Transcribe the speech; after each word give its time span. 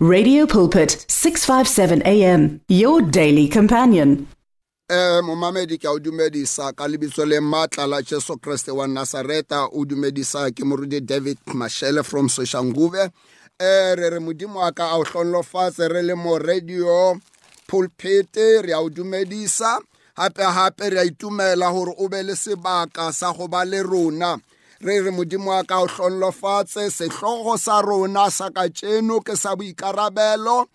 Radio 0.00 0.46
Pulpit 0.46 1.06
657 1.08 2.02
AM 2.06 2.60
your 2.68 3.02
daily 3.02 3.48
companion. 3.48 4.28
Eh 4.88 5.20
momamedi 5.24 5.74
ke 5.76 5.86
a 5.86 5.90
o 5.90 5.98
dumedisa 5.98 6.70
ka 6.70 6.86
lebitso 6.86 7.26
le 7.26 7.40
matla 7.40 7.84
la 7.88 8.00
Jesu 8.00 8.38
Kriste 8.38 8.70
wa 8.70 8.86
Nazareta 8.86 9.66
o 9.74 9.84
dumedisa 9.84 10.54
ke 10.54 10.62
moruti 10.62 11.04
David 11.04 11.38
Mashele 11.46 12.04
from 12.04 12.28
Soshanguve. 12.28 13.10
Eh 13.58 13.94
re 13.98 14.10
re 14.10 14.20
modimo 14.20 14.62
ka 14.72 14.94
re 14.94 16.02
le 16.02 16.14
mo 16.14 16.38
radio 16.38 17.18
pulpit 17.66 18.36
re 18.36 18.70
a 18.70 18.78
o 18.78 18.88
dumedisa. 18.88 19.80
Hape 20.16 20.44
hape 20.46 20.90
re 20.92 20.98
a 20.98 21.04
itumela 21.10 21.74
o 21.74 22.08
be 22.08 22.22
le 22.22 22.34
sebaka 22.34 23.12
sa 23.12 23.32
go 23.32 23.48
ba 23.48 23.64
le 23.64 23.82
rona 23.82 24.38
re 24.80 25.00
re 25.00 25.10
modimo 25.10 25.50
wa 25.50 25.64
ka 25.64 25.80
o 25.82 25.86
hlonlofatse 25.86 26.90
sehlogo 26.90 27.58
sa 27.58 27.82
rona 27.82 28.30
sa 28.30 28.50
ka 28.50 28.68
tšeno 28.70 29.18
ke 29.26 29.34
sa 29.36 29.56
boikarabelo 29.56 30.66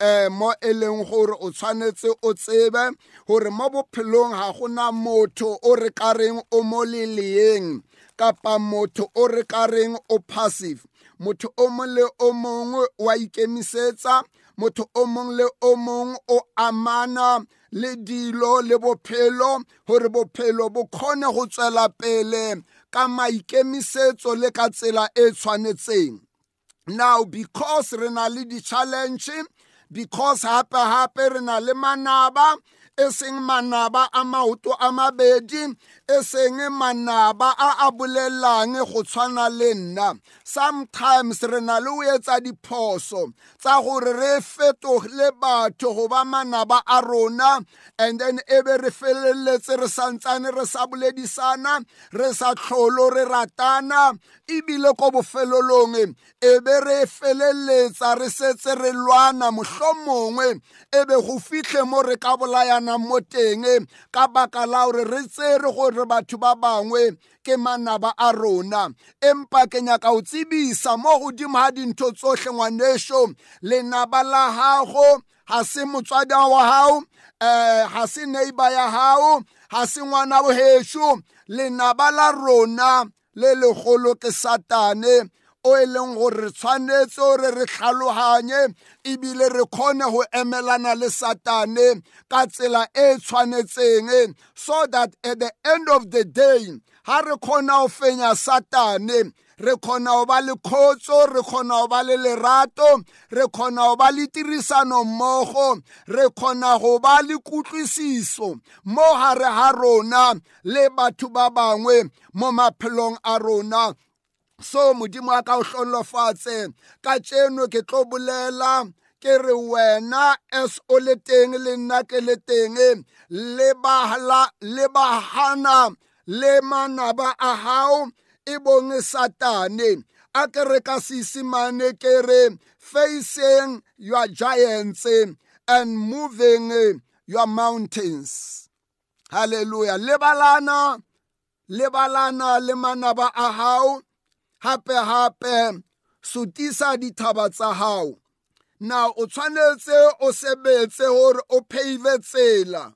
um 0.00 0.32
mo 0.34 0.50
e 0.60 0.72
leng 0.74 1.04
gore 1.06 1.34
o 1.38 1.50
tshwanetse 1.50 2.10
o 2.22 2.34
tsebe 2.34 2.90
gore 3.26 3.50
mo 3.50 3.70
bophelong 3.70 4.34
ga 4.34 4.52
gona 4.58 4.90
motho 4.92 5.58
o 5.62 5.76
re 5.76 5.90
ka 5.94 6.12
reng 6.12 6.42
o 6.50 6.62
mo 6.62 6.82
leleeng 6.84 7.82
kapa 8.18 8.58
motho 8.58 9.06
o 9.14 9.28
re 9.28 9.44
ka 9.44 9.66
reng 9.66 9.94
o 10.10 10.18
passive. 10.18 10.82
Motho 11.22 11.48
o 11.56 11.68
mong 11.70 11.94
le 11.94 12.02
o 12.18 12.32
mongwe 12.32 12.86
wa 12.98 13.14
ikemisetsa 13.16 14.22
motho 14.58 14.90
o 14.94 15.06
mong 15.06 15.30
le 15.38 15.46
o 15.62 15.76
mong 15.76 16.16
o 16.28 16.40
amana 16.56 17.46
le 17.70 17.94
dilo 17.96 18.60
le 18.60 18.74
bophelo 18.78 19.62
gore 19.86 20.08
bophelo 20.10 20.66
bo 20.74 20.82
kgone 20.90 21.30
go 21.34 21.46
tswela 21.46 21.88
pele 22.00 22.58
ka 22.92 23.08
maikemisetso 23.08 24.30
le 24.40 24.50
ka 24.50 24.68
tsela 24.68 25.08
e 25.16 25.30
tshwanetseng. 25.32 26.20
Now 26.88 27.24
because 27.24 27.92
re 27.92 28.10
na 28.10 28.26
le 28.28 28.44
di-challenge 28.44 29.30
because 29.90 30.42
hape 30.42 30.74
hape 30.74 31.24
re 31.32 31.40
na 31.40 31.58
le 31.58 31.74
manaba 31.74 32.56
e 32.98 33.10
seng 33.10 33.40
manaba 33.40 34.08
a 34.12 34.22
maoto 34.24 34.76
a 34.78 34.92
mabedi 34.92 35.64
e 36.08 36.22
seng 36.22 36.58
manaba 36.76 37.54
a 37.58 37.86
a 37.86 37.90
bolelang 37.90 38.76
go 38.84 39.02
tshwana 39.02 39.48
le 39.48 39.72
nna. 39.74 40.20
Sometimes 40.44 41.42
re 41.42 41.60
na 41.60 41.78
le 41.78 41.88
o 41.88 42.02
etsa 42.04 42.36
diphoso 42.44 43.32
tsa 43.58 43.80
gore 43.80 44.12
re 44.12 44.40
fetogile 44.44 45.30
batho 45.40 45.94
go 45.96 46.06
ba 46.08 46.22
manaba 46.24 46.82
a 46.86 47.00
rona 47.00 47.64
and 47.98 48.20
then 48.20 48.38
e 48.46 48.60
be 48.60 48.76
re 48.76 48.90
feleletse 48.90 49.72
re 49.80 49.88
santsane 49.88 50.52
re 50.54 50.64
sa 50.66 50.86
boledisana 50.86 51.82
re 52.12 52.32
sa 52.34 52.52
tlholo 52.54 53.08
re 53.10 53.24
ratana. 53.24 54.18
Ebile 54.46 54.92
ko 54.98 55.10
bofelelong 55.10 56.12
e 56.42 56.60
be 56.60 56.76
re 56.84 57.06
feleletsa 57.06 58.18
re 58.20 58.28
setse 58.28 58.76
re 58.76 58.92
lwana 58.92 59.48
mohlomongwe 59.50 60.60
e 60.92 61.04
be 61.08 61.14
go 61.14 61.38
fitlhe 61.38 61.88
mo 61.88 62.02
re 62.02 62.16
ka 62.16 62.36
bolayana 62.36 62.81
mo 62.98 63.20
teng 63.20 63.64
ka 64.10 64.26
baka 64.28 64.66
la 64.66 64.86
gore 64.86 65.04
re 65.04 65.22
tsere 65.28 65.68
gore 65.72 66.04
batho 66.06 66.36
ba 66.38 66.54
bangwe 66.54 67.16
ke 67.44 67.56
manaba 67.56 68.14
a 68.18 68.32
rona. 68.32 68.88
Empa 69.20 69.66
ke 69.66 69.80
nyaka 69.82 70.12
o 70.12 70.20
tsebisa 70.22 70.96
mo 70.96 71.18
godimo 71.18 71.58
ga 71.58 71.70
dintho 71.70 72.12
tsotlhe 72.12 72.50
ngwaneso 72.52 73.34
lenaba 73.62 74.22
la 74.22 74.50
gago 74.50 75.22
ga 75.48 75.64
se 75.64 75.84
motswadi 75.84 76.34
wa 76.34 76.62
gago 76.70 76.96
um 76.98 77.06
ga 77.92 78.06
se 78.06 78.26
neighbor 78.26 78.70
ya 78.70 78.86
gago 78.90 79.42
ga 79.70 79.86
se 79.86 80.00
ngwana 80.00 80.42
bogeso 80.42 81.20
lenaba 81.48 82.10
la 82.10 82.30
rona 82.32 83.04
le 83.34 83.54
legolo 83.54 84.14
ke 84.14 84.30
satane. 84.30 85.30
O 85.64 85.76
e 85.76 85.86
leng 85.86 86.14
gore 86.18 86.42
re 86.42 86.50
tshwanetse 86.50 87.16
gore 87.16 87.50
re 87.54 87.66
tlhaloganye 87.66 88.74
ebile 89.04 89.48
re 89.48 89.64
kgone 89.70 90.10
go 90.10 90.24
emelana 90.32 90.94
le 90.98 91.06
satane 91.06 92.02
ka 92.28 92.46
tsela 92.46 92.86
e 92.94 93.16
tshwanetseng. 93.16 94.34
So 94.54 94.86
that 94.90 95.14
at 95.22 95.38
the 95.38 95.52
end 95.64 95.88
of 95.88 96.10
the 96.10 96.24
day 96.24 96.66
ha 97.04 97.20
re 97.20 97.36
kgona 97.36 97.82
go 97.82 97.88
fenya 97.88 98.34
satane 98.34 99.32
re 99.58 99.74
kgona 99.76 100.10
go 100.18 100.26
ba 100.26 100.40
le 100.42 100.54
kgotso 100.54 101.32
re 101.32 101.40
kgona 101.42 101.82
go 101.82 101.88
ba 101.88 102.02
le 102.02 102.16
lerato 102.16 103.04
re 103.30 103.46
kgona 103.46 103.90
go 103.90 103.96
ba 103.96 104.10
le 104.10 104.26
tirisano 104.26 105.04
mmogo 105.04 105.80
re 106.08 106.26
kgona 106.30 106.80
go 106.80 106.98
ba 106.98 107.20
le 107.22 107.38
kutlwisiso 107.38 108.58
mo 108.84 109.06
gare 109.14 109.46
ga 109.46 109.70
rona 109.72 110.34
le 110.64 110.88
batho 110.90 111.28
ba 111.30 111.50
bangwe 111.50 112.10
mo 112.34 112.50
maphelong 112.50 113.16
a 113.22 113.38
rona. 113.38 113.94
So 114.62 114.94
modimo 114.94 115.32
a 115.38 115.42
ka 115.42 115.58
o 115.58 115.62
hlolofatse 115.62 116.72
ka 117.04 117.18
tšeno 117.18 117.68
ke 117.72 117.80
tlo 117.88 118.04
bolela 118.10 118.92
ke 119.22 119.38
re 119.38 119.54
wena 119.54 120.34
as 120.50 120.80
o 120.88 120.98
le 120.98 121.14
teng 121.28 121.54
le 121.64 121.76
nna 121.76 122.02
ke 122.10 122.18
le 122.26 122.36
teng. 122.48 123.04
Le 123.30 123.74
bahana 124.94 125.94
le 126.26 126.60
manaba 126.70 127.28
a 127.38 127.52
hao 127.64 128.10
e 128.46 128.58
bong 128.64 128.90
satane. 129.00 130.02
A 130.34 130.48
ke 130.48 130.62
re 130.70 130.80
ka 130.80 130.96
seesimane 130.98 131.88
ke 132.02 132.14
re 132.28 132.58
facing 132.78 133.82
your 133.96 134.26
giants 134.28 135.06
and 135.68 135.98
moving 135.98 137.00
your 137.26 137.46
mountains. 137.46 138.68
Hallelujah. 139.30 139.98
Lebalana 139.98 141.00
lebalana 141.70 142.60
le 142.60 142.74
manaba 142.74 143.30
a 143.34 143.52
hao 143.52 144.02
hape 144.64 144.94
hape 144.94 145.82
sutisa 146.22 146.96
dithaba 146.96 147.50
tsa 147.50 147.74
hao. 147.74 148.18
Na 148.80 149.06
o 149.06 149.26
tshwanetse 149.26 149.98
o 150.20 150.32
sebetse 150.32 151.06
gore 151.06 151.42
o 151.50 151.60
pave 151.70 152.18
tsela 152.18 152.94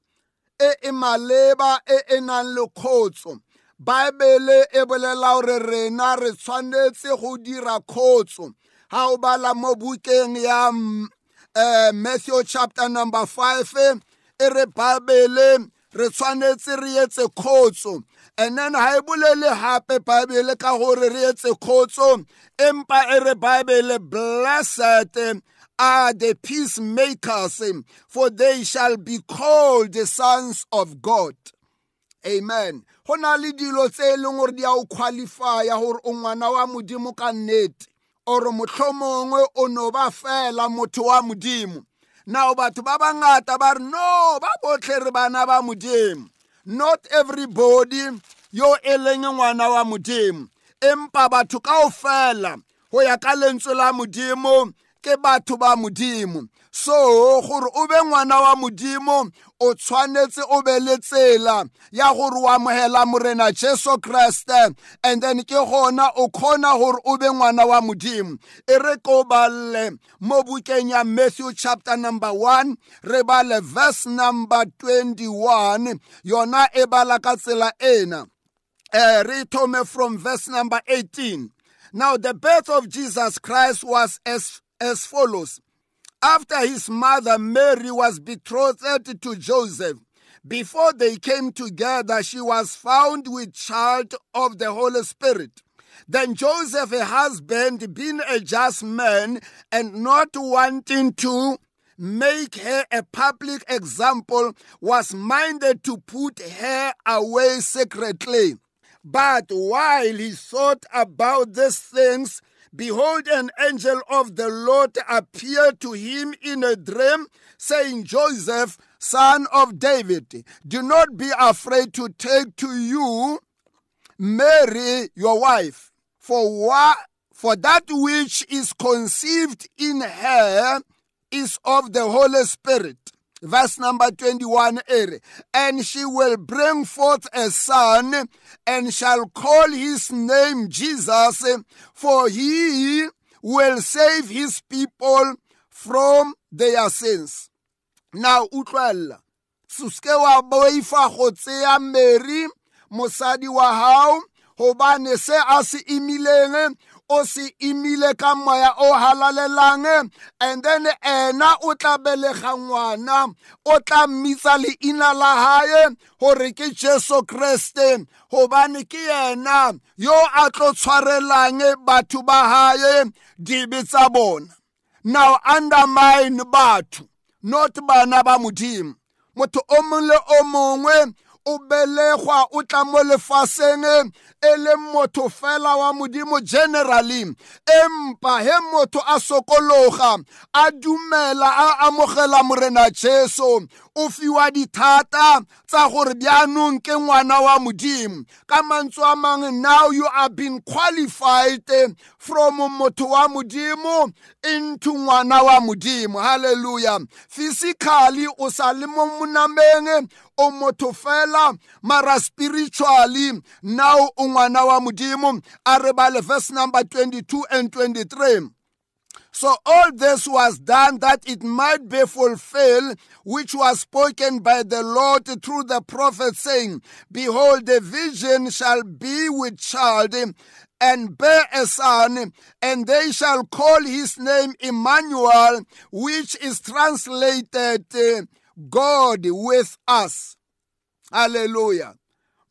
e 0.58 0.70
e 0.82 0.90
maleba 0.90 1.80
e 1.86 1.98
e 2.16 2.20
nang 2.20 2.54
le 2.54 2.64
kgotso 2.76 3.32
baebele 3.78 4.58
e 4.72 4.84
bolela 4.88 5.30
gore 5.34 5.58
rena 5.58 6.16
re 6.16 6.30
tshwanetse 6.32 7.10
go 7.20 7.36
dira 7.36 7.76
kgotso 7.80 8.54
ga 8.90 9.02
o 9.12 9.16
bala 9.18 9.54
mo 9.54 9.74
bukeng 9.74 10.36
ya 10.36 10.70
uh, 10.70 11.92
matthew 11.92 12.42
chapter 12.44 12.88
number 12.88 13.26
5 13.26 14.00
e 14.40 14.48
re 14.48 14.66
baebele 14.66 15.68
re 15.98 16.08
tshwanetse 16.08 16.80
re 16.82 16.90
etse 17.04 17.24
kgotso 17.34 18.02
and 18.38 18.58
then 18.58 18.74
ha 18.74 18.96
e 18.96 19.00
bolele 19.00 19.50
hape 19.54 19.98
baebele 20.04 20.58
ka 20.58 20.76
gore 20.78 21.08
re 21.08 21.32
etse 21.32 21.50
kgotso 21.58 22.24
empa 22.58 23.00
e 23.16 23.20
re 23.20 23.34
baebele 23.34 23.98
blessed 23.98 25.42
are 25.78 26.12
the 26.14 26.34
peacemakers 26.42 27.62
for 28.08 28.30
they 28.30 28.64
shall 28.64 28.96
be 28.96 29.18
called 29.28 29.92
the 29.92 30.06
sons 30.06 30.64
of 30.72 31.02
god. 31.02 31.34
Amen. 32.26 32.82
Go 33.06 33.14
na 33.14 33.36
le 33.36 33.52
dilo 33.52 33.88
tse 33.88 34.14
e 34.14 34.16
leng 34.16 34.38
gore 34.38 34.52
di 34.52 34.64
a 34.64 34.70
o 34.70 34.84
qualifya 34.84 35.78
gore 35.78 36.00
o 36.04 36.12
ngwana 36.12 36.50
wa 36.52 36.66
modimo 36.66 37.14
ka 37.14 37.30
nnete 37.32 37.86
ore 38.26 38.50
mohlomongwe 38.50 39.46
o 39.54 39.66
no 39.68 39.90
ba 39.90 40.10
fela 40.10 40.68
motho 40.68 41.04
wa 41.04 41.22
modimo. 41.22 41.85
Now 42.26 42.54
batho 42.54 42.82
ba 42.82 42.98
bangata 42.98 43.58
ba 43.58 43.74
re 43.74 43.84
no 43.84 44.38
ba 44.40 44.48
botlhe 44.62 45.04
re 45.04 45.10
bana 45.10 45.46
ba 45.46 45.62
modimo. 45.62 46.28
Not 46.66 47.06
everybody 47.10 48.02
yo 48.52 48.76
e 48.82 48.96
leng 48.98 49.22
ngwana 49.22 49.68
wa 49.70 49.84
modimo. 49.84 50.48
Empa 50.80 51.28
batho 51.28 51.60
kaofela 51.60 52.56
go 52.90 53.02
ya 53.02 53.16
ka 53.16 53.34
lentswe 53.34 53.74
la 53.74 53.92
modimo 53.92 54.72
ke 55.02 55.16
batho 55.16 55.56
ba 55.56 55.76
modimo. 55.76 56.48
So 56.76 57.40
gore 57.40 57.70
o 57.74 57.86
be 57.86 57.94
ngwana 58.04 58.40
wa 58.40 58.56
modimo 58.56 59.30
o 59.60 59.74
tshwanetse 59.74 60.42
o 60.50 60.60
be 60.62 60.78
le 60.78 60.98
tsela 60.98 61.64
ya 61.90 62.12
gore 62.12 62.36
o 62.36 62.48
amogela 62.48 63.06
morena 63.06 63.50
jesu 63.50 63.96
kreste. 63.98 64.76
And 65.02 65.22
then 65.22 65.38
ke 65.44 65.56
gona 65.56 66.10
o 66.16 66.28
kgona 66.28 66.78
gore 66.78 66.98
o 67.06 67.16
be 67.16 67.26
ngwana 67.26 67.66
wa 67.66 67.80
modimo. 67.80 68.38
E 68.68 68.78
re 68.78 68.96
ko 69.02 69.24
balle 69.24 69.98
mo 70.20 70.42
bukeng 70.42 70.90
ya 70.90 71.02
matthew 71.02 71.52
chapter 71.54 71.96
number 71.96 72.28
1 72.28 72.76
re 73.04 73.22
bale 73.22 73.60
verse 73.62 74.04
number 74.04 74.66
21 74.78 75.98
yona 76.24 76.68
e 76.74 76.84
bala 76.84 77.18
ka 77.20 77.36
tsela 77.36 77.72
ena. 77.80 78.26
Uh, 78.92 79.24
re 79.26 79.44
thome 79.50 79.82
from 79.86 80.18
verse 80.18 80.46
number 80.48 80.80
18 80.86 81.50
now 81.92 82.16
the 82.16 82.32
birth 82.32 82.68
of 82.70 82.88
jesus 82.88 83.36
christ 83.38 83.82
was 83.82 84.20
as 84.24 84.62
as 84.80 85.04
follows. 85.04 85.60
After 86.22 86.66
his 86.66 86.88
mother 86.88 87.38
Mary 87.38 87.90
was 87.90 88.18
betrothed 88.18 89.20
to 89.22 89.36
Joseph, 89.36 89.98
before 90.46 90.92
they 90.92 91.16
came 91.16 91.50
together, 91.50 92.22
she 92.22 92.40
was 92.40 92.76
found 92.76 93.26
with 93.28 93.52
child 93.52 94.14
of 94.32 94.58
the 94.58 94.72
Holy 94.72 95.02
Spirit. 95.02 95.62
Then 96.06 96.34
Joseph, 96.34 96.90
her 96.90 97.04
husband, 97.04 97.92
being 97.94 98.20
a 98.28 98.38
just 98.38 98.84
man 98.84 99.40
and 99.72 100.04
not 100.04 100.28
wanting 100.34 101.14
to 101.14 101.56
make 101.98 102.56
her 102.56 102.84
a 102.92 103.02
public 103.02 103.64
example, 103.68 104.52
was 104.80 105.14
minded 105.14 105.82
to 105.84 105.98
put 105.98 106.38
her 106.38 106.92
away 107.06 107.58
secretly. 107.60 108.56
But 109.04 109.46
while 109.48 110.14
he 110.14 110.30
thought 110.30 110.84
about 110.92 111.54
these 111.54 111.78
things, 111.78 112.40
behold, 112.76 113.28
an 113.28 113.50
angel 113.60 114.00
of 114.08 114.36
the 114.36 114.48
Lord 114.48 114.98
appeared 115.08 115.80
to 115.80 115.92
him 115.92 116.34
in 116.42 116.62
a 116.62 116.76
dream, 116.76 117.26
saying, 117.58 118.04
Joseph, 118.04 118.78
son 118.98 119.46
of 119.52 119.78
David, 119.78 120.44
do 120.66 120.82
not 120.82 121.16
be 121.16 121.30
afraid 121.38 121.92
to 121.94 122.08
take 122.10 122.56
to 122.56 122.76
you 122.76 123.38
Mary, 124.18 125.08
your 125.14 125.40
wife, 125.40 125.92
for 126.18 126.66
what, 126.66 126.96
for 127.32 127.54
that 127.54 127.84
which 127.88 128.46
is 128.48 128.72
conceived 128.72 129.68
in 129.76 130.00
her 130.00 130.80
is 131.30 131.58
of 131.64 131.92
the 131.92 132.08
Holy 132.08 132.44
Spirit. 132.44 133.12
Verse 133.42 133.78
number 133.78 134.10
21 134.10 134.80
er, 134.90 135.20
And 135.52 135.84
she 135.84 136.04
will 136.06 136.38
bring 136.38 136.84
forth 136.86 137.26
a 137.34 137.50
son 137.50 138.28
and 138.66 138.94
shall 138.94 139.26
call 139.26 139.70
his 139.70 140.10
name 140.10 140.68
Jesus, 140.70 141.44
for 141.92 142.28
he 142.28 143.08
will 143.42 143.80
save 143.82 144.30
his 144.30 144.62
people 144.62 145.34
from 145.68 146.34
their 146.50 146.88
sins. 146.88 147.50
Now, 148.14 148.46
utlwella, 148.46 149.20
suske 149.68 150.06
wa 150.06 150.40
boifa 150.40 151.14
go 151.14 151.30
tseya 151.30 151.78
Mary, 151.78 152.46
mosadi 152.90 153.48
wa 153.48 153.74
hao, 153.74 154.22
hobane 154.58 155.18
se 155.18 155.36
a 155.48 155.62
se 155.62 155.78
o 157.08 157.24
se 157.24 157.54
imile 157.58 158.14
ka 158.14 158.34
moya 158.34 158.74
o 158.78 158.92
halalelang 158.92 160.10
and 160.40 160.62
then 160.62 160.86
ena 161.02 161.54
o 161.62 161.74
tla 161.74 161.98
belega 161.98 162.56
ngwana 162.56 163.34
o 163.64 163.80
tla 163.80 164.06
mmitsa 164.06 164.58
leina 164.58 165.14
la 165.14 165.32
hae 165.44 165.96
gore 166.20 166.52
ke 166.52 166.70
jesu 166.70 167.22
kreste 167.22 168.06
gobane 168.30 168.84
ke 168.84 168.98
yena 168.98 169.78
yo 169.96 170.14
a 170.34 170.50
tlo 170.50 170.72
tshwarelang 170.72 171.76
batho 171.86 172.22
ba 172.22 172.48
hae 172.48 173.04
dibe 173.38 173.82
tsa 173.84 174.08
bona. 174.10 174.52
Now 175.04 175.38
undermine 175.46 176.38
batho 176.50 177.08
not 177.42 177.78
bana 177.86 178.22
ba 178.24 178.38
modimo. 178.38 178.94
Motho 179.36 179.60
o 179.68 179.82
mongwe 179.82 180.08
le 180.08 180.16
o 180.16 180.44
mongwe 180.44 181.14
o 181.46 181.58
belegwa 181.58 182.46
o 182.52 182.62
tla 182.62 182.84
mo 182.84 182.98
lefaseng 183.02 184.12
e 184.42 184.56
le 184.56 184.76
motho 184.76 185.28
fela 185.28 185.76
wa 185.76 185.92
modimo 185.92 186.40
generally 186.40 187.22
empa 187.66 188.42
he 188.42 188.52
motho 188.72 189.00
a 189.06 189.20
sokologa 189.20 190.18
a 190.52 190.70
dumela 190.72 191.46
a 191.46 191.86
amogela 191.86 192.42
morena 192.42 192.90
jesu. 192.90 193.68
O 193.98 194.10
fiwa 194.10 194.50
dithata 194.50 195.40
tsa 195.66 195.88
gore 195.88 196.14
bjanong 196.14 196.82
ke 196.82 196.92
ngwana 196.92 197.40
wa 197.40 197.58
modimo. 197.58 198.24
Ka 198.46 198.62
mantswe 198.62 199.02
a 199.04 199.16
mangwe 199.16 199.50
now 199.54 199.88
you 199.88 200.06
are 200.06 200.28
being 200.28 200.60
qualified 200.60 201.64
from 202.26 202.58
motho 202.78 203.08
wa 203.08 203.28
modimo 203.28 204.12
into 204.42 204.92
ngwana 204.92 205.42
wa 205.42 205.60
modimo. 205.60 206.20
Halleluja 206.20 207.06
physically 207.28 208.26
o 208.38 208.48
sa 208.50 208.72
le 208.72 208.86
mo 208.86 209.06
monameng 209.06 210.10
o 210.36 210.50
motho 210.50 210.92
fela 210.92 211.56
mara 211.82 212.18
spiritually 212.18 213.40
now 213.62 214.08
o 214.16 214.26
ngwana 214.28 214.66
wa 214.66 214.80
modimo. 214.80 215.40
A 215.64 215.78
re 215.78 215.92
bale 215.92 216.20
verse 216.20 216.50
number 216.50 216.82
22 216.82 217.44
and 217.50 217.70
23 217.70 218.55
So 219.36 219.54
all 219.66 219.92
this 219.92 220.26
was 220.26 220.58
done 220.58 220.98
that 221.00 221.28
it 221.28 221.42
might 221.42 221.90
be 221.90 222.06
fulfilled, 222.06 222.98
which 223.22 223.54
was 223.54 223.80
spoken 223.80 224.38
by 224.38 224.62
the 224.62 224.82
Lord 224.82 225.26
through 225.42 225.64
the 225.64 225.82
prophet, 225.82 226.36
saying, 226.36 226.80
Behold, 227.12 227.66
the 227.66 227.80
vision 227.82 228.48
shall 228.48 228.82
be 228.82 229.28
with 229.28 229.58
child 229.58 230.14
and 230.80 231.18
bear 231.18 231.44
a 231.52 231.66
son, 231.66 232.32
and 232.62 232.86
they 232.86 233.12
shall 233.12 233.44
call 233.44 233.82
his 233.82 234.18
name 234.18 234.54
Emmanuel, 234.58 235.64
which 235.92 236.34
is 236.42 236.58
translated 236.58 237.84
God 238.70 239.20
with 239.22 239.76
us. 239.86 240.38
Hallelujah. 241.12 241.92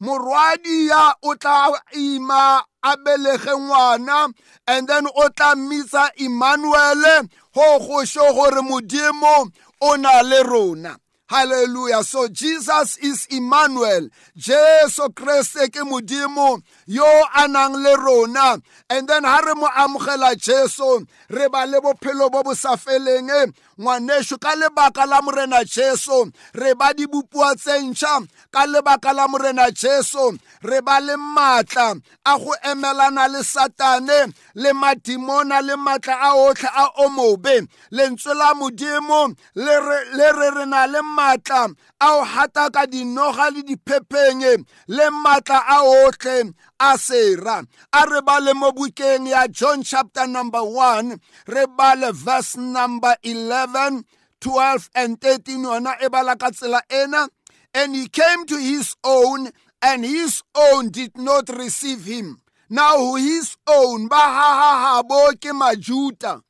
morwadi 0.02 0.88
ya 0.88 1.14
o 1.24 1.36
tla 1.36 1.82
ima 1.94 2.64
a 2.92 2.98
belege 2.98 3.52
ngwana 3.64 4.34
and 4.68 4.88
then 4.88 5.06
o 5.08 5.30
tla 5.30 5.56
mmitsa 5.56 6.12
emmanuele 6.18 7.28
go 7.54 7.80
go 7.80 8.06
sho 8.06 8.34
gore 8.34 8.62
modimo 8.62 9.52
o 9.82 9.96
na 9.98 10.22
le 10.22 10.44
rona. 10.44 10.98
Hallelujah. 11.28 12.04
So 12.04 12.28
Jesus 12.28 12.98
is 13.00 13.28
Emmanuel. 13.32 14.10
Jesu 14.38 15.10
Kriste 15.10 15.74
ke 15.74 15.82
modimo 15.82 16.62
yo 16.86 17.06
a 17.36 17.48
nang 17.48 17.74
le 17.82 17.98
rona. 17.98 18.62
And 18.92 19.08
then 19.08 19.24
ha 19.24 19.42
re 19.42 19.54
mo 19.56 19.68
amogela 19.74 20.38
Jesu, 20.38 21.06
re 21.30 21.48
ba 21.50 21.66
le 21.66 21.82
bophelo 21.82 22.30
bo 22.32 22.44
bo 22.44 22.54
sa 22.54 22.76
feleng 22.76 23.54
ngwanesho 23.80 24.40
ka 24.40 24.56
lebaka 24.56 25.06
la 25.06 25.22
morena 25.22 25.64
Jesu, 25.66 26.32
re 26.54 26.74
ba 26.76 26.94
di 26.94 27.06
bopua 27.08 27.56
tse 27.56 27.82
ntšha 27.82 28.24
ka 28.52 28.66
lebaka 28.66 29.12
la 29.14 29.28
morena 29.28 29.72
Jesu, 29.72 30.38
re 30.64 30.80
ba 30.82 31.00
le 31.02 31.18
maatla 31.18 32.00
a 32.26 32.40
go 32.40 32.54
emelana 32.64 33.28
le 33.28 33.44
satane 33.44 34.32
le 34.56 34.72
madimona 34.74 35.62
le 35.62 35.76
maatla 35.76 36.16
a 36.22 36.32
otlhe 36.36 36.70
a 36.72 36.88
o 37.04 37.10
mobe 37.10 37.68
lentswe 37.92 38.34
la 38.34 38.54
modimo 38.54 39.36
le 39.56 40.32
re 40.32 40.50
re 40.56 40.66
na 40.66 40.86
le 40.88 41.02
maatla 41.16 41.74
a 42.00 42.08
o 42.18 42.24
hata 42.24 42.70
ka 42.70 42.86
dinoga 42.86 43.50
le 43.54 43.62
diphepeng 43.64 44.66
le 44.88 45.06
maatla 45.24 45.60
a 45.68 45.78
otlhe 45.84 46.54
a 46.80 46.98
sera. 46.98 47.64
A 47.94 48.06
re 48.10 48.22
bale 48.22 48.54
mo 48.54 48.72
bukeng 48.72 49.28
ya 49.28 49.48
john 49.48 49.84
chapter 49.84 50.28
number 50.28 50.64
1 50.64 51.18
re 51.48 51.66
bale 51.78 52.12
verse 52.12 52.58
number 52.58 53.16
11 53.24 54.04
12 54.42 54.90
and 54.96 55.22
13 55.22 55.64
yona 55.64 55.96
e 56.04 56.08
bala 56.10 56.36
ka 56.36 56.52
tsela 56.52 56.82
ena. 56.90 57.28
And 57.74 57.96
he 57.96 58.08
came 58.08 58.46
to 58.46 58.58
his 58.58 58.96
own 59.04 59.50
and 59.82 60.06
his 60.06 60.44
own 60.56 60.90
did 60.90 61.18
not 61.18 61.50
receive 61.50 62.06
him. 62.06 62.42
Now 62.70 63.16
his 63.16 63.58
own 63.68 64.08
ba 64.08 64.16
hahahabo 64.16 65.38
ke 65.38 65.54
majuta 65.54 66.42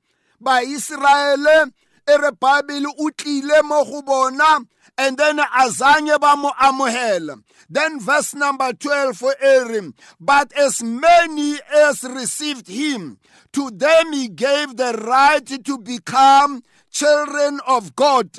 baiseraele 0.42 1.72
e 2.08 2.18
re 2.18 2.32
bible 2.40 2.82
mo 3.64 3.84
go 3.86 4.02
bona 4.02 4.66
and 4.98 5.18
then 5.18 5.38
azanye 5.38 6.20
ba 6.20 6.36
mo 6.38 6.52
amohela 6.62 7.42
then 7.70 8.00
verse 8.00 8.36
number 8.36 8.74
12 8.74 9.18
for 9.18 9.36
Aaron, 9.42 9.94
but 10.20 10.54
as 10.54 10.84
many 10.84 11.58
as 11.74 12.04
received 12.04 12.68
him, 12.68 13.18
to 13.54 13.72
them 13.72 14.14
he 14.14 14.28
gave 14.28 14.78
the 14.78 14.94
right 15.08 15.46
to 15.66 15.78
become 15.80 16.62
children 16.92 17.60
of 17.68 17.96
God, 17.96 18.30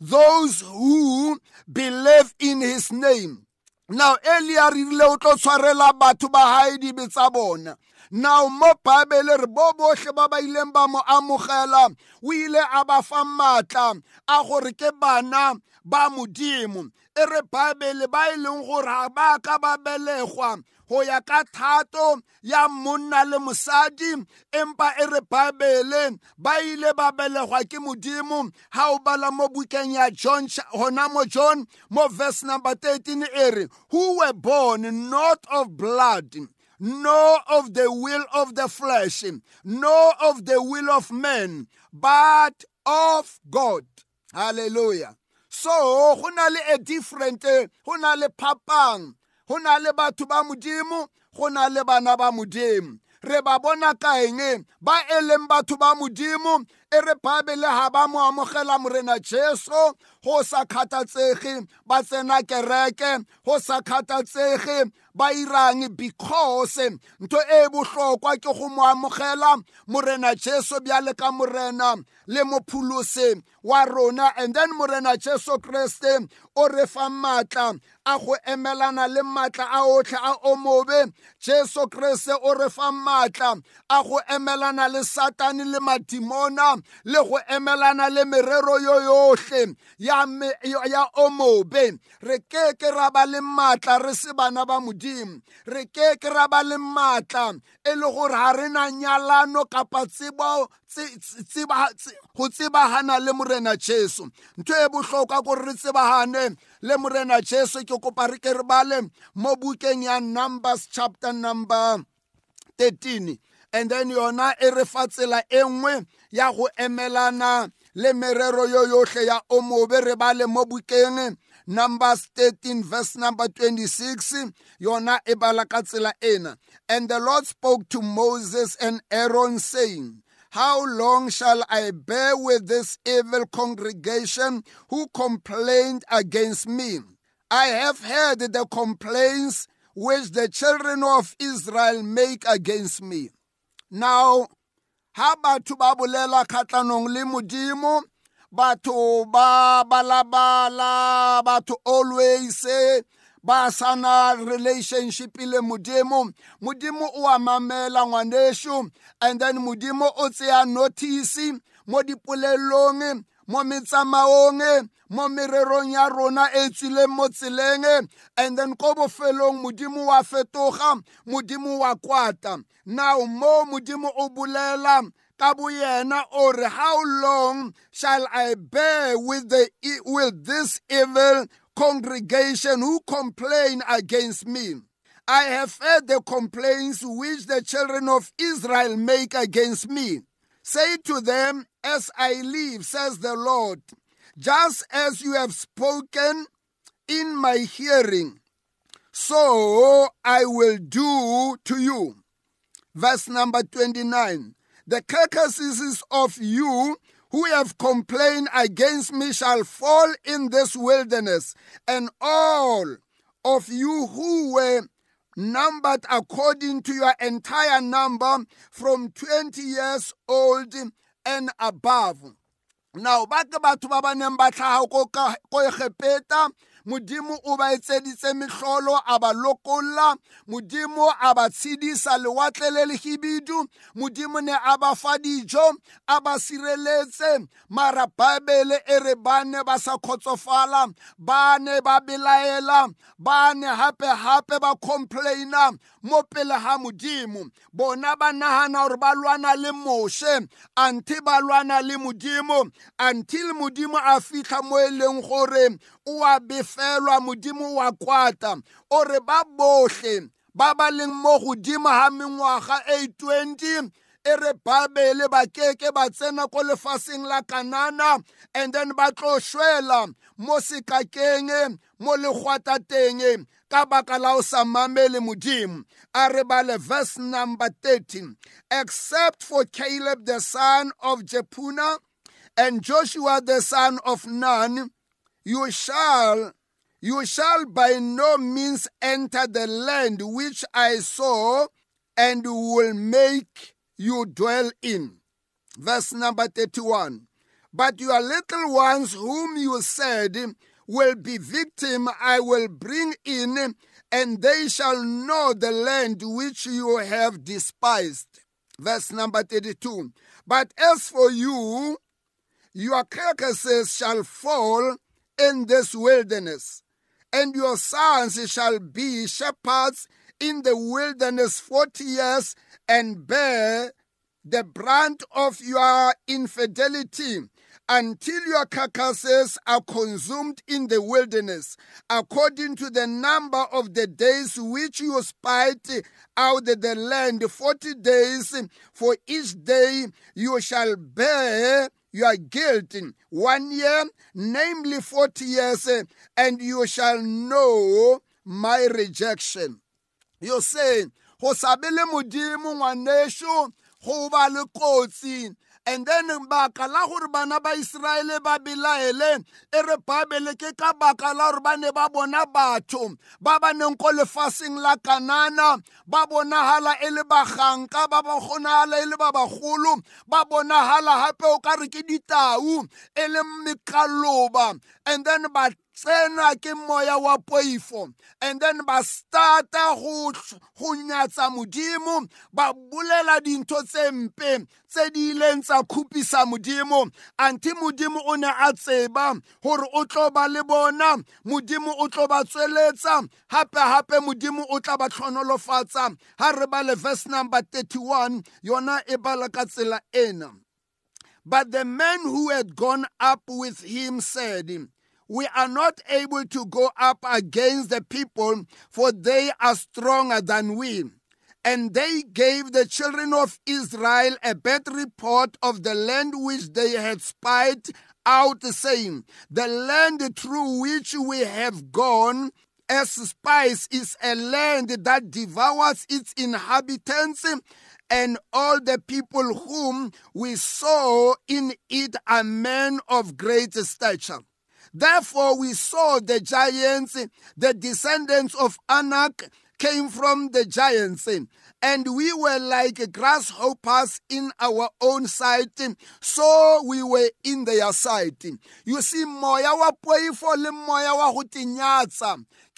those 0.00 0.60
who 0.62 1.38
believe 1.70 2.34
in 2.38 2.62
his 2.62 2.90
name. 2.90 3.46
Now 3.88 4.16
earlier 4.24 4.70
rile 4.70 5.02
o 5.02 5.16
tlo 5.16 5.34
tshwarela 5.34 5.92
batho 5.98 6.30
ba 6.30 6.38
hae 6.38 6.78
dibe 6.78 7.10
tsa 7.10 7.28
bona 7.28 7.76
now 8.10 8.48
mo 8.48 8.74
bible 8.84 9.36
re 9.38 9.46
bo 9.46 9.72
botlhe 9.78 10.12
ba 10.14 10.28
ba 10.28 10.40
ileng 10.40 10.72
ba 10.72 10.88
mo 10.88 11.00
amogela 11.06 11.94
o 12.22 12.32
ile 12.32 12.58
a 12.58 12.84
ba 12.84 13.02
fa 13.02 13.24
maatla 13.24 14.02
a 14.28 14.42
gore 14.44 14.72
ke 14.72 14.90
bana 14.98 15.54
ba 15.84 16.10
modimo. 16.10 16.90
E 17.16 17.22
re 17.26 17.42
bible 17.42 18.06
ba 18.10 18.34
e 18.34 18.36
leng 18.36 18.66
gore 18.66 18.84
ga 18.84 19.08
ba 19.08 19.38
ka 19.38 19.58
ba 19.58 19.76
belegwa 19.78 20.58
go 20.88 21.02
ya 21.02 21.20
ka 21.20 21.44
thato 21.54 22.18
ya 22.42 22.66
monna 22.68 23.22
le 23.24 23.38
mosadi 23.38 24.10
empa 24.50 24.90
e 24.98 25.06
re 25.06 25.20
bible 25.22 26.18
ba 26.36 26.58
ile 26.62 26.92
ba 26.94 27.12
belegwa 27.12 27.62
ke 27.62 27.78
modimo. 27.78 28.50
Ha 28.70 28.90
o 28.90 28.98
bala 28.98 29.30
mo 29.30 29.46
bukeng 29.48 29.94
ya 29.94 30.10
john 30.10 30.48
hona 30.74 31.08
mo 31.08 31.24
john 31.24 31.66
mo 31.90 32.08
verse 32.08 32.42
number 32.42 32.74
13 32.74 33.22
e 33.22 33.50
re 33.50 33.66
who 33.90 34.18
were 34.18 34.32
born 34.32 34.82
not 35.08 35.38
of 35.50 35.76
blood 35.76 36.34
nor 36.80 37.38
of 37.48 37.74
the 37.74 37.92
will 37.92 38.24
of 38.34 38.54
the 38.54 38.66
flesh, 38.66 39.22
nor 39.62 40.14
of 40.20 40.46
the 40.46 40.62
will 40.62 40.90
of 40.90 41.12
men, 41.12 41.68
but 41.92 42.64
of 42.86 43.38
God. 43.48 43.84
Hallelujah. 44.32 45.16
So, 45.48 45.70
go 46.20 46.28
na 46.28 46.46
le 46.48 46.74
a 46.74 46.78
different, 46.78 47.42
go 47.42 47.94
na 47.96 48.14
le 48.14 48.28
phapang, 48.30 49.14
go 49.46 49.56
na 49.58 49.76
le 49.76 49.92
batho 49.92 50.26
ba 50.26 50.42
modimo, 50.42 51.08
go 51.36 51.48
na 51.48 51.66
le 51.68 51.84
bana 51.84 52.16
ba 52.16 52.32
modimo. 52.32 52.98
re 53.22 53.40
ba 53.42 53.58
bona 53.58 53.92
kaeng 53.94 54.64
ba 54.80 54.96
e 55.04 55.20
batho 55.48 55.76
ba 55.76 55.94
modimo 55.94 56.64
e 56.90 57.00
re 57.04 57.14
ba 57.22 58.08
mo 58.08 58.18
amogela 58.18 58.78
morena 58.80 59.18
jesu 59.20 59.94
go 60.22 60.42
sa 60.42 60.64
kgathatsege 60.64 61.66
ba 61.86 62.02
tsena 62.02 62.42
kereke. 62.42 63.24
Go 63.44 63.58
sa 63.58 63.80
kgathatsege 63.80 64.92
ba 65.14 65.30
irang 65.32 65.96
because 65.96 66.76
ntho 67.20 67.40
e 67.50 67.68
bohlokwa 67.68 68.36
ke 68.36 68.52
go 68.52 68.68
mo 68.68 68.82
amogela 68.82 69.62
morena 69.86 70.34
jesu 70.34 70.80
bjale 70.80 71.16
ka 71.16 71.30
morena 71.32 71.96
le 72.26 72.42
mopholosi 72.44 73.42
wa 73.62 73.84
rona. 73.84 74.32
And 74.36 74.54
then 74.54 74.68
morena 74.76 75.16
jesu 75.16 75.58
kreste 75.58 76.28
o 76.56 76.68
re 76.68 76.86
fa 76.86 77.08
maatla 77.10 77.78
a 78.06 78.18
go 78.18 78.36
emelana 78.46 79.08
le 79.08 79.22
maatla 79.22 79.66
a 79.72 79.80
otlhe 79.82 80.16
a 80.16 80.34
o 80.44 80.56
mobe 80.56 81.12
jesu 81.40 81.86
kreste 81.88 82.36
o 82.42 82.54
re 82.54 82.68
fa 82.68 82.92
maatla 82.92 83.60
a 83.88 84.02
go 84.02 84.20
emelana 84.28 84.88
le 84.92 85.00
satane 85.00 85.64
le 85.64 85.80
madimona 85.80 86.80
le 87.04 87.22
go 87.24 87.38
emelana 87.48 88.10
le 88.10 88.24
merero 88.24 88.78
yo 88.80 89.00
yotlhe 89.00 89.74
ya, 89.98 90.09
ya 90.10 91.04
o 91.16 91.30
mobe 91.30 91.98
re 92.22 92.38
ke 92.48 92.74
ke 92.78 92.90
ra 92.90 93.10
ba 93.10 93.24
le 93.26 93.40
maatla 93.40 93.98
re 94.02 94.14
se 94.14 94.32
bana 94.32 94.66
ba 94.66 94.80
modimo. 94.80 95.40
Re 95.66 95.84
ke 95.86 96.16
ke 96.20 96.28
ra 96.28 96.48
ba 96.48 96.62
le 96.62 96.76
maatla 96.76 97.54
e 97.84 97.94
le 97.94 98.08
gore 98.12 98.32
ga 98.32 98.52
re 98.52 98.68
na 98.68 98.90
nyalano 98.90 99.64
kapa 99.70 100.06
tsebo 100.06 100.68
go 102.36 102.48
tsebagana 102.48 103.18
le 103.24 103.32
morena 103.32 103.76
jesu. 103.76 104.28
Ntho 104.58 104.74
e 104.74 104.88
bohlokwa 104.88 105.42
gore 105.44 105.64
re 105.66 105.74
tsebagane 105.74 106.56
le 106.82 106.96
morena 106.96 107.40
jesu. 107.40 107.84
Ke 107.84 107.96
kopa 108.00 108.26
re 108.30 108.38
ke 108.38 108.52
re 108.52 108.62
bale 108.62 109.10
mo 109.34 109.54
bukeng 109.56 110.02
ya 110.04 110.20
numbers 110.20 110.86
chapter 110.90 111.32
number 111.32 112.04
13 112.78 113.38
and 113.72 113.90
then 113.90 114.10
yona 114.10 114.52
e 114.60 114.70
re 114.70 114.84
fa 114.84 115.06
tsela 115.06 115.42
e 115.50 115.62
nngwe 115.62 116.06
ya 116.30 116.52
go 116.52 116.68
emelana 116.76 117.70
le 117.94 118.12
merero 118.12 118.66
yo 118.68 118.86
yotlhe 118.86 119.26
ya 119.26 119.40
o 119.50 119.60
mobe 119.60 120.00
re 120.00 120.46
mo 120.46 120.64
bukeng 120.64 121.36
Numbers 121.66 122.28
13 122.34 122.82
verse 122.82 123.16
number 123.16 123.46
26 123.46 124.52
yona 124.80 125.20
e 125.26 125.34
bala 125.34 125.66
ka 125.66 125.82
tsela 125.82 126.12
ena 126.20 126.56
and 126.88 127.08
the 127.08 127.20
Lord 127.20 127.46
spoke 127.46 127.88
to 127.90 128.02
Moses 128.02 128.76
and 128.80 129.00
Aaron 129.10 129.58
saying 129.58 130.22
how 130.50 130.84
long 130.84 131.30
shall 131.30 131.62
I 131.68 131.92
bear 131.92 132.36
with 132.36 132.66
this 132.66 132.98
evil 133.06 133.46
congregation 133.46 134.64
who 134.88 135.06
complained 135.14 136.02
against 136.10 136.66
me? 136.66 136.98
I 137.52 137.66
have 137.66 138.00
heard 138.00 138.40
the 138.40 138.66
complaints 138.68 139.68
which 139.94 140.30
the 140.32 140.48
children 140.48 141.04
of 141.04 141.36
Israel 141.38 142.02
make 142.02 142.44
against 142.48 143.00
me. 143.00 143.30
Now, 143.92 144.48
ha 145.12 145.36
batho 145.42 145.76
ba 145.76 145.94
bolela 145.98 146.44
kgatlanong 146.44 147.08
le 147.14 147.24
modimo 147.24 148.02
batho 148.52 149.24
ba 149.32 149.84
balabala 149.90 151.42
batho 151.42 151.74
always 151.84 152.66
ba 153.42 153.70
sana 153.72 154.36
relationship 154.38 155.36
le 155.38 155.60
modimo. 155.60 156.30
Modimo 156.62 157.08
o 157.14 157.26
a 157.26 157.38
mamela 157.38 158.06
ngwanesho 158.06 158.90
and 159.22 159.40
then 159.40 159.56
modimo 159.56 160.10
o 160.16 160.28
tseya 160.28 160.66
notice 160.66 161.52
mo 161.86 162.02
dipolelong 162.02 163.24
mo 163.50 163.60
metsamaong 163.66 164.62
mo 165.10 165.24
mererong 165.26 165.90
ya 165.90 166.06
rona 166.06 166.46
e 166.54 166.70
tswileng 166.70 167.10
mo 167.10 167.26
tseleng 167.26 168.06
and 168.38 168.54
then 168.54 168.76
ko 168.78 168.94
bofelong 168.94 169.58
modimo 169.58 170.06
wa 170.06 170.22
fetoga 170.22 171.02
modimo 171.26 171.82
wa 171.82 171.94
kwata 171.98 172.62
now 172.86 173.18
mo 173.26 173.66
modimo 173.66 174.06
o 174.14 174.30
bolela 174.30 175.02
ka 175.36 175.54
boyena 175.54 176.22
o 176.30 176.52
how 176.68 177.02
long 177.22 177.74
shall 177.90 178.22
i 178.32 178.54
bear 178.54 179.18
with, 179.18 179.48
the, 179.48 179.68
with 180.06 180.46
this 180.46 180.80
evil 180.88 181.46
congregation 181.74 182.80
who 182.80 183.00
complain 183.06 183.80
against 183.88 184.46
me. 184.46 184.74
I 185.26 185.44
have 185.44 185.78
heard 185.80 186.08
the 186.08 186.20
complaints 186.20 187.00
which 187.02 187.46
the 187.46 187.62
children 187.62 188.08
of 188.08 188.30
Israel 188.38 188.98
make 188.98 189.32
against 189.32 189.88
me. 189.88 190.20
Say 190.62 190.98
to 191.04 191.22
them, 191.22 191.64
As 191.82 192.10
I 192.16 192.42
live, 192.42 192.84
says 192.84 193.20
the 193.20 193.34
Lord, 193.34 193.80
just 194.38 194.84
as 194.90 195.22
you 195.22 195.32
have 195.32 195.54
spoken 195.54 196.46
in 197.08 197.36
my 197.36 197.58
hearing, 197.58 198.40
so 199.12 200.08
I 200.24 200.44
will 200.44 200.76
do 200.76 201.56
to 201.64 201.78
you. 201.78 202.16
Verse 202.94 203.28
number 203.28 203.62
29 203.62 204.54
The 204.86 205.02
carcasses 205.02 206.02
of 206.10 206.36
you 206.38 206.96
who 207.30 207.44
have 207.44 207.78
complained 207.78 208.48
against 208.54 209.12
me 209.12 209.32
shall 209.32 209.64
fall 209.64 210.12
in 210.24 210.50
this 210.50 210.76
wilderness, 210.76 211.54
and 211.88 212.10
all 212.20 212.96
of 213.44 213.68
you 213.68 214.06
who 214.08 214.54
were 214.54 214.82
numbered 215.36 216.04
according 216.10 216.82
to 216.82 216.92
your 216.92 217.14
entire 217.20 217.80
number 217.80 218.38
from 218.70 219.10
20 219.12 219.62
years 219.62 220.12
old 220.28 220.74
and 221.26 221.50
above. 221.60 222.18
Now, 222.94 223.26
ba 223.26 223.44
ke 223.46 223.58
batho 223.62 223.88
ba 223.88 224.02
ba 224.02 224.14
neng 224.14 224.36
ba 224.36 224.50
tlhaga 224.50 224.88
ko 224.90 225.58
egepeta 225.62 226.50
modimo 226.86 227.38
o 227.44 227.56
ba 227.56 227.72
etseditse 227.72 228.34
mehlolo 228.34 229.00
a 229.06 229.18
ba 229.18 229.32
lokolla. 229.32 230.16
Modimo 230.48 231.12
a 231.20 231.34
ba 231.34 231.48
tshedisa 231.48 232.18
lewatle 232.18 232.70
le 232.70 232.84
lehibidu. 232.86 233.66
Modimo 233.96 234.40
ne 234.42 234.52
a 234.52 234.76
ba 234.78 234.94
fa 234.94 235.18
dijo 235.18 235.76
a 236.08 236.20
ba 236.20 236.38
sireletse. 236.38 237.48
Mara 237.68 238.06
baebele 238.06 238.80
e 238.86 238.98
re 238.98 239.14
ba 239.14 239.44
ne 239.44 239.62
ba 239.64 239.78
sa 239.78 239.96
kgotsofala 239.96 240.92
ba 241.18 241.58
ne 241.58 241.80
ba 241.80 242.00
belaela 242.00 242.88
ba 243.18 243.54
ne 243.54 243.66
hape-hape 243.66 244.60
ba 244.60 244.74
complaina 244.76 245.72
mo 246.02 246.22
pele 246.22 246.54
ga 246.58 246.78
modimo. 246.78 247.48
Bona 247.72 248.16
ba 248.16 248.32
nagana 248.32 248.90
gore 248.90 248.96
ba 248.96 249.14
lwana 249.14 249.54
le 249.56 249.72
moshe 249.72 250.48
anti 250.76 251.20
ba 251.20 251.40
lwana 251.40 251.82
le 251.82 251.96
modimo 251.96 252.70
until 252.98 253.54
modimo 253.54 253.98
a 253.98 254.20
fitlha 254.20 254.62
mo 254.62 254.76
e 254.78 254.90
leng 254.90 255.20
gore 255.22 255.78
o 256.10 256.24
a 256.24 256.40
befelwa 256.40 257.20
modimo 257.20 257.74
wa 257.78 257.92
kwata 257.92 258.52
o 258.90 259.04
re 259.04 259.20
ba 259.28 259.44
bohle 259.58 260.30
ba 260.54 260.74
ba 260.74 260.90
leng 260.90 261.14
mo 261.22 261.38
godimo 261.38 261.88
ga 261.88 262.10
mengwaga 262.10 262.76
e 262.96 263.06
20 263.06 263.90
e 264.24 264.36
re 264.36 264.52
babele 264.64 265.28
ba 265.30 265.46
keke 265.46 265.88
ba 265.94 266.10
tsena 266.10 266.44
ko 266.48 266.60
lefaseng 266.62 267.24
la 267.24 267.40
kanana 267.42 268.20
and 268.54 268.72
then 268.74 268.92
ba 268.96 269.12
tlo 269.12 269.38
shwela 269.40 270.12
mo 270.36 270.60
sekakeng 270.60 271.78
mo 271.98 272.16
legwatateng 272.16 273.46
ka 273.70 273.86
baka 273.86 274.18
la 274.18 274.34
o 274.34 274.42
sa 274.42 274.64
mamele 274.64 275.20
modimo. 275.22 275.84
A 276.12 276.28
re 276.28 276.42
bale 276.42 276.76
verse 276.78 277.18
number 277.18 277.70
13 277.82 278.36
except 278.70 279.42
for 279.42 279.64
caleb 279.64 280.26
the 280.26 280.40
son 280.40 280.90
of 281.00 281.22
jepuna 281.24 281.98
and 282.56 282.82
joshua 282.82 283.40
the 283.40 283.62
son 283.62 283.98
of 284.04 284.26
nun 284.26 284.90
you 285.44 285.70
shall 285.70 286.52
you 287.02 287.24
shall 287.24 287.64
by 287.64 287.98
no 287.98 288.36
means 288.36 288.86
enter 289.00 289.46
the 289.46 289.66
land 289.66 290.20
which 290.22 290.64
I 290.74 290.96
saw 290.96 291.66
and 292.16 292.44
will 292.44 292.92
make 292.92 293.74
you 293.96 294.26
dwell 294.26 294.70
in. 294.82 295.16
Verse 295.78 296.12
number 296.12 296.46
31. 296.48 297.26
But 297.72 298.00
your 298.00 298.20
little 298.20 298.74
ones 298.74 299.14
whom 299.14 299.56
you 299.56 299.80
said 299.80 300.36
will 300.86 301.14
be 301.14 301.38
victim, 301.38 302.08
I 302.20 302.40
will 302.40 302.68
bring 302.68 303.14
in, 303.24 303.74
and 304.12 304.42
they 304.42 304.68
shall 304.68 305.02
know 305.02 305.54
the 305.56 305.70
land 305.70 306.20
which 306.22 306.66
you 306.66 306.98
have 306.98 307.44
despised. 307.44 308.40
Verse 308.78 309.12
number 309.12 309.42
32. 309.42 310.12
But 310.46 310.74
as 310.76 311.08
for 311.08 311.30
you, 311.30 311.96
your 312.74 313.04
carcasses 313.04 313.96
shall 313.96 314.24
fall 314.24 314.96
in 315.40 315.66
this 315.66 315.94
wilderness, 315.94 316.82
and 317.32 317.54
your 317.54 317.76
sons 317.76 318.38
shall 318.50 318.78
be 318.78 319.26
shepherds 319.26 320.06
in 320.38 320.62
the 320.62 320.76
wilderness 320.76 321.60
forty 321.60 322.04
years 322.04 322.54
and 322.88 323.26
bear 323.26 323.92
the 324.44 324.64
brunt 324.64 325.22
of 325.32 325.60
your 325.60 326.14
infidelity 326.26 327.40
until 327.88 328.46
your 328.46 328.64
carcasses 328.66 329.58
are 329.66 329.80
consumed 329.80 330.62
in 330.68 330.86
the 330.86 331.02
wilderness, 331.02 331.76
according 332.08 332.76
to 332.76 332.88
the 332.88 333.06
number 333.06 333.64
of 333.72 333.94
the 333.94 334.06
days 334.06 334.56
which 334.58 335.00
you 335.00 335.20
spied 335.22 335.80
out 336.36 336.64
the 336.64 336.94
land, 336.96 337.42
forty 337.50 337.94
days. 337.94 338.54
For 338.92 339.16
each 339.26 339.62
day 339.64 340.06
you 340.34 340.60
shall 340.60 340.96
bear 340.96 341.90
your 342.12 342.36
guilt 342.36 342.94
in 342.94 343.14
one 343.30 343.70
year, 343.70 344.04
namely 344.34 345.00
40 345.00 345.44
years, 345.44 345.86
eh, 345.88 346.02
and 346.36 346.60
you 346.60 346.86
shall 346.86 347.20
know 347.22 348.20
my 348.44 348.86
rejection. 348.90 349.80
You 350.40 350.60
say, 350.60 351.04
go 351.40 351.52
sabele 351.54 352.04
modimo 352.10 352.74
ngwanesho 352.74 353.72
go 354.04 354.28
ba 354.30 354.48
le 354.50 354.64
kotsi 354.66 355.54
and 355.90 356.06
then 356.06 356.26
baka 356.48 356.86
la 356.86 357.06
gore 357.06 357.28
bana 357.32 357.58
ba 357.60 357.74
Israele 357.74 358.38
ba 358.42 358.58
belaele 358.58 359.42
e 359.74 359.80
re 359.82 359.96
Bible 360.06 360.54
ke 360.54 360.70
ka 360.78 360.92
baka 360.94 361.34
la 361.34 361.50
gore 361.50 361.60
ba 361.60 361.76
ne 361.76 361.90
ba 361.90 362.08
bona 362.08 362.46
batho 362.46 363.16
ba 363.40 363.58
ba 363.58 363.72
neng 363.74 363.96
ko 363.98 364.14
lefaseng 364.14 364.78
la 364.78 364.94
Kanana 365.02 365.82
ba 366.06 366.26
bonahala 366.30 366.94
e 367.02 367.10
le 367.10 367.24
baganka 367.24 368.06
ba 368.06 368.22
ba 368.22 368.38
gonahala 368.38 369.02
e 369.02 369.06
le 369.06 369.16
ba 369.18 369.32
bagolo 369.34 369.98
ba 370.28 370.44
bonahala 370.44 371.26
hape 371.26 371.46
o 371.46 371.58
ka 371.58 371.74
re 371.74 371.88
ke 371.88 372.06
ditau 372.06 372.86
e 373.16 373.24
le 373.28 373.42
mekaloba. 373.66 374.78
And 375.06 375.24
then 375.24 375.42
ba 375.52 375.70
tsena 376.00 376.54
ke 376.56 376.72
moya 376.74 377.18
wa 377.18 377.36
poifo 377.36 378.12
and 378.40 378.60
then 378.60 378.78
ba 378.86 379.02
starta 379.04 379.94
go 380.00 380.32
go 380.78 380.94
nyatsa 380.94 381.50
modimo 381.52 382.26
ba 382.52 382.72
bolela 382.72 383.40
dintho 383.44 383.82
tse 383.84 384.10
mpe 384.10 384.66
tse 384.88 385.10
di 385.10 385.30
ileng 385.32 385.62
tsa 385.62 385.82
khupisa 385.84 386.46
modimo 386.46 387.10
anti 387.38 387.70
modimo 387.74 388.20
o 388.24 388.36
ne 388.36 388.48
a 388.48 388.72
tseba 388.72 389.34
gore 389.62 389.86
o 389.92 390.04
tlo 390.04 390.30
ba 390.30 390.48
le 390.48 390.62
bona. 390.64 391.16
Modimo 391.44 391.92
o 391.98 392.08
tlo 392.08 392.26
ba 392.28 392.44
tsweletsa 392.44 393.28
hape 393.48 393.78
hape 393.78 394.20
modimo 394.20 394.64
o 394.68 394.80
tla 394.80 394.96
ba 394.96 395.08
tlhonolofatsa. 395.08 396.16
Ha 396.38 396.50
re 396.50 396.66
ba 396.66 396.82
le 396.82 396.94
verse 396.94 397.26
number 397.28 397.62
31 397.62 398.42
yona 398.64 399.02
e 399.06 399.16
bala 399.16 399.48
ka 399.48 399.64
tsela 399.64 400.00
ena. 400.12 400.50
But 401.44 401.70
the 401.70 401.84
men 401.84 402.20
who 402.22 402.50
had 402.50 402.76
gone 402.76 403.06
up 403.18 403.42
with 403.48 403.82
him 403.82 404.20
said, 404.20 404.70
we 405.30 405.46
are 405.54 405.68
not 405.68 406.00
able 406.08 406.44
to 406.44 406.66
go 406.66 406.90
up 406.98 407.24
against 407.24 407.90
the 407.90 408.02
people, 408.02 408.64
for 408.90 409.12
they 409.12 409.52
are 409.60 409.76
stronger 409.76 410.40
than 410.40 410.74
we. 410.74 411.04
And 411.64 411.94
they 411.94 412.24
gave 412.32 412.72
the 412.72 412.84
children 412.84 413.32
of 413.32 413.60
Israel 413.64 414.34
a 414.42 414.56
bad 414.56 414.82
report 414.92 415.56
of 415.62 415.84
the 415.84 415.94
land 415.94 416.32
which 416.34 416.72
they 416.72 416.90
had 416.92 417.20
spied 417.20 417.86
out, 418.26 418.64
saying, 418.64 419.22
The 419.48 419.68
land 419.68 420.36
through 420.36 420.80
which 420.80 421.14
we 421.14 421.40
have 421.40 421.92
gone 421.92 422.50
as 422.88 423.10
spies 423.12 423.86
is 423.92 424.16
a 424.24 424.34
land 424.34 424.88
that 424.88 425.30
devours 425.30 426.06
its 426.08 426.32
inhabitants 426.32 427.44
and 428.10 428.36
all 428.52 428.80
the 428.80 429.00
people 429.06 429.54
whom 429.54 430.10
we 430.34 430.56
saw 430.56 431.34
in 431.46 431.72
it 431.88 432.16
are 432.26 432.42
men 432.42 432.98
of 433.06 433.36
great 433.36 433.74
stature. 433.74 434.40
Therefore, 434.92 435.58
we 435.58 435.72
saw 435.74 436.18
the 436.20 436.40
giants, 436.40 437.16
the 437.56 437.74
descendants 437.74 438.54
of 438.54 438.76
Anak 438.88 439.50
came 439.78 440.08
from 440.10 440.50
the 440.50 440.64
giants, 440.66 441.26
and 441.82 442.06
we 442.14 442.32
were 442.34 442.58
like 442.58 443.10
grasshoppers 443.12 444.20
in 444.28 444.50
our 444.60 444.90
own 445.00 445.26
sight, 445.26 445.80
so 446.20 446.82
we 446.86 447.02
were 447.02 447.30
in 447.44 447.64
their 447.64 447.90
sight. 447.92 448.44
You 448.84 449.00
see, 449.00 449.24
moya 449.24 449.70
wa 449.74 449.90
poifo 450.04 450.56
le 450.58 450.70
moya 450.72 451.14
wa 451.14 451.32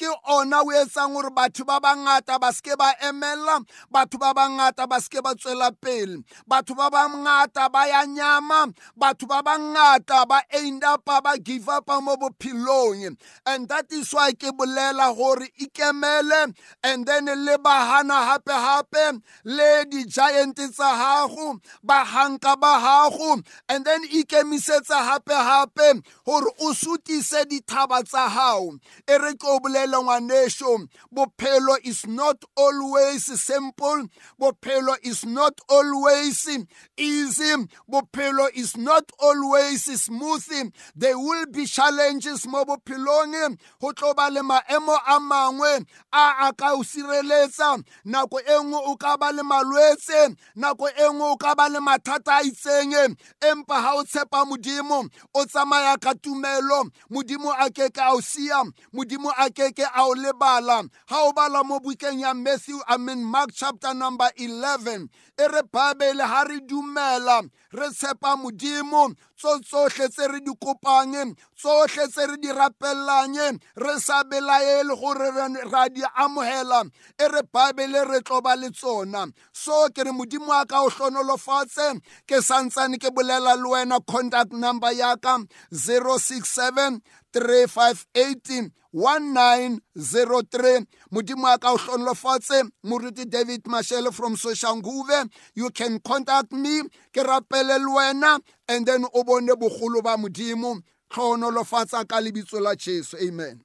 ke 0.03 0.11
ona 0.35 0.63
o 0.67 0.71
etsang 0.75 1.15
gore 1.15 1.31
batho 1.31 1.63
ba 1.65 1.79
bangata 1.79 2.39
ba 2.43 2.51
seke 2.51 2.75
ba 2.75 2.91
emelela 2.99 3.63
batho 3.87 4.19
ba 4.19 4.35
bangata 4.35 4.89
ba 4.91 4.99
seke 4.99 5.23
ba 5.23 5.35
tswela 5.39 5.71
pele. 5.71 6.25
Batho 6.43 6.75
ba 6.75 6.91
bangata 6.91 7.71
ba 7.71 7.87
ya 7.87 8.03
nyama 8.07 8.67
batho 8.99 9.31
ba 9.31 9.43
bangata 9.47 10.27
ba 10.27 10.43
end 10.51 10.83
upa 10.83 11.23
ba 11.23 11.39
give 11.39 11.69
upa 11.69 12.01
mo 12.03 12.17
bophelong. 12.17 13.15
And 13.47 13.69
that 13.69 13.93
is 13.93 14.11
why 14.13 14.33
ke 14.33 14.51
bolela 14.51 15.15
gore 15.15 15.47
ikemele 15.61 16.55
and 16.83 17.07
then 17.07 17.27
le 17.27 17.59
bahana 17.59 18.27
hape 18.27 18.51
hape 18.51 19.23
le 19.45 19.85
di-giant 19.87 20.57
tsa 20.57 20.91
gago 20.99 21.61
bahanka 21.85 22.59
ba 22.59 22.79
gago 22.83 23.43
and 23.69 23.85
then 23.85 24.03
ikemisetsa 24.09 24.99
hape 24.99 25.31
hape 25.31 26.03
gore 26.25 26.51
o 26.61 26.73
sutise 26.73 27.45
dithaba 27.47 28.03
tsa 28.03 28.29
gago 28.29 28.79
e 29.07 29.19
re 29.19 29.35
ke 29.35 29.47
o 29.47 29.61
bolela 29.61 29.92
ngwaneso 29.99 30.89
bophelo 31.13 31.77
is 31.85 32.07
not 32.07 32.45
always 32.57 33.25
simple. 33.41 34.09
Bophelo 34.41 34.97
is 35.03 35.25
not 35.25 35.61
always 35.69 36.49
easy. 36.97 37.55
Bophelo 37.91 38.49
is 38.55 38.77
not 38.77 39.11
always 39.19 39.85
smooth. 40.03 40.73
There 40.95 41.19
will 41.19 41.47
be 41.47 41.67
challenges 41.67 42.47
mo 42.47 42.65
bophelong. 42.65 43.59
Go 43.81 43.93
tlo 43.93 44.15
ba 44.15 44.31
le 44.31 44.41
maemo 44.41 44.97
a 45.07 45.21
mangwe 45.21 45.85
a 46.13 46.49
a 46.49 46.53
ka 46.57 46.73
o 46.73 46.83
sireletsa. 46.83 47.83
Nako 48.07 48.41
e 48.41 48.59
nngwe 48.63 48.81
o 48.87 48.97
ka 48.97 49.17
ba 49.17 49.33
le 49.33 49.43
malwetse. 49.43 50.37
Nako 50.57 50.89
e 50.89 51.09
nngwe 51.09 51.33
o 51.33 51.37
ka 51.37 51.55
ba 51.55 51.69
le 51.69 51.81
mathata 51.81 52.39
a 52.39 52.43
itseng. 52.43 53.17
Empa 53.41 53.81
ha 53.81 53.95
o 53.97 54.05
tshepa 54.05 54.45
modimo 54.45 55.09
o 55.35 55.45
tsamaya 55.45 55.97
ka 56.01 56.15
tumelo. 56.15 56.91
Modimo 57.11 57.53
a 57.59 57.71
ke 57.71 57.91
ka 57.93 58.13
o 58.15 58.21
sia 58.21 58.63
modimo 58.93 59.33
a 59.37 59.51
ke 59.51 59.72
ke 59.75 59.85
a 59.85 60.07
o 60.07 60.15
lebala. 60.15 60.89
Ha 61.09 61.19
o 61.25 61.33
bala 61.33 61.65
mo 61.65 61.81
bukeng 61.81 62.21
ya 62.21 62.35
matthew 62.35 62.79
i 62.89 62.97
mean 62.97 63.25
mark 63.25 63.51
chapter 63.53 63.95
number 63.95 64.31
11 64.39 65.09
e 65.39 65.45
re 65.49 65.63
bible 65.73 66.23
ha 66.23 66.45
re 66.45 66.61
dumela. 66.61 67.43
Re 67.73 67.91
tshepa 67.91 68.37
modimo 68.37 69.15
tso 69.37 69.59
tsohle 69.61 70.09
tse 70.09 70.27
re 70.29 70.41
di 70.41 70.53
kopang 70.61 71.35
tsohle 71.57 72.09
tse 72.09 72.27
re 72.27 72.37
di 72.37 72.49
rapellang 72.53 73.59
re 73.77 73.99
sa 74.01 74.23
belaele 74.25 74.95
gore 74.95 75.31
ra 75.71 75.89
di 75.89 76.03
amohela 76.17 76.85
e 77.19 77.29
re 77.29 77.43
bible 77.53 78.05
re 78.05 78.21
tlo 78.23 78.41
ba 78.41 78.55
le 78.57 78.71
tsona. 78.71 79.27
So 79.53 79.89
ke 79.95 80.05
re 80.05 80.13
modimo 80.13 80.53
a 80.53 80.67
ka 80.67 80.83
o 80.85 80.89
hlonolofatse 80.89 82.01
ke 82.27 82.41
santsane 82.43 82.99
ke 82.99 83.11
bolela 83.11 83.57
le 83.57 83.69
wena 83.69 84.01
contact 84.07 84.53
number 84.53 84.93
ya 84.93 85.17
ka 85.17 85.39
067 85.73 87.01
358 87.33 88.71
1903 88.93 90.85
modimo 91.11 91.49
a 91.49 91.59
ka 91.59 91.73
o 91.73 91.77
hlonolofatse 91.79 92.63
moruti 92.85 93.25
david 93.25 93.65
mashele 93.65 94.13
from 94.13 94.37
soshanguve. 94.37 95.31
You 95.55 95.71
can 95.71 95.99
contact 96.01 96.53
me 96.53 96.83
ke 97.13 97.25
rapele 97.63 97.79
le 97.79 97.91
wena 97.95 98.41
and 98.69 98.87
then 98.87 99.05
o 99.15 99.25
bone 99.25 99.49
bogolo 99.55 100.03
ba 100.03 100.17
modimo 100.17 100.81
tlhonolofatsa 101.11 102.05
ka 102.09 102.21
lebitso 102.21 102.61
la 102.61 102.75
jesu 102.75 103.17
amen 103.17 103.61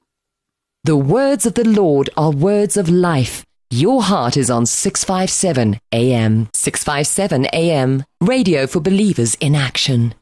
The 0.84 0.96
words 0.96 1.46
of 1.46 1.56
the 1.56 1.66
Lord 1.68 2.10
are 2.16 2.32
words 2.32 2.78
of 2.78 2.88
life. 2.88 3.44
Your 3.70 4.02
heart 4.04 4.38
is 4.38 4.50
on 4.50 4.66
657 4.66 5.82
AM. 5.92 6.48
657 6.54 7.46
AM. 7.52 8.06
Radio 8.22 8.68
for 8.68 8.80
believers 8.80 9.36
in 9.42 9.54
action. 9.54 10.14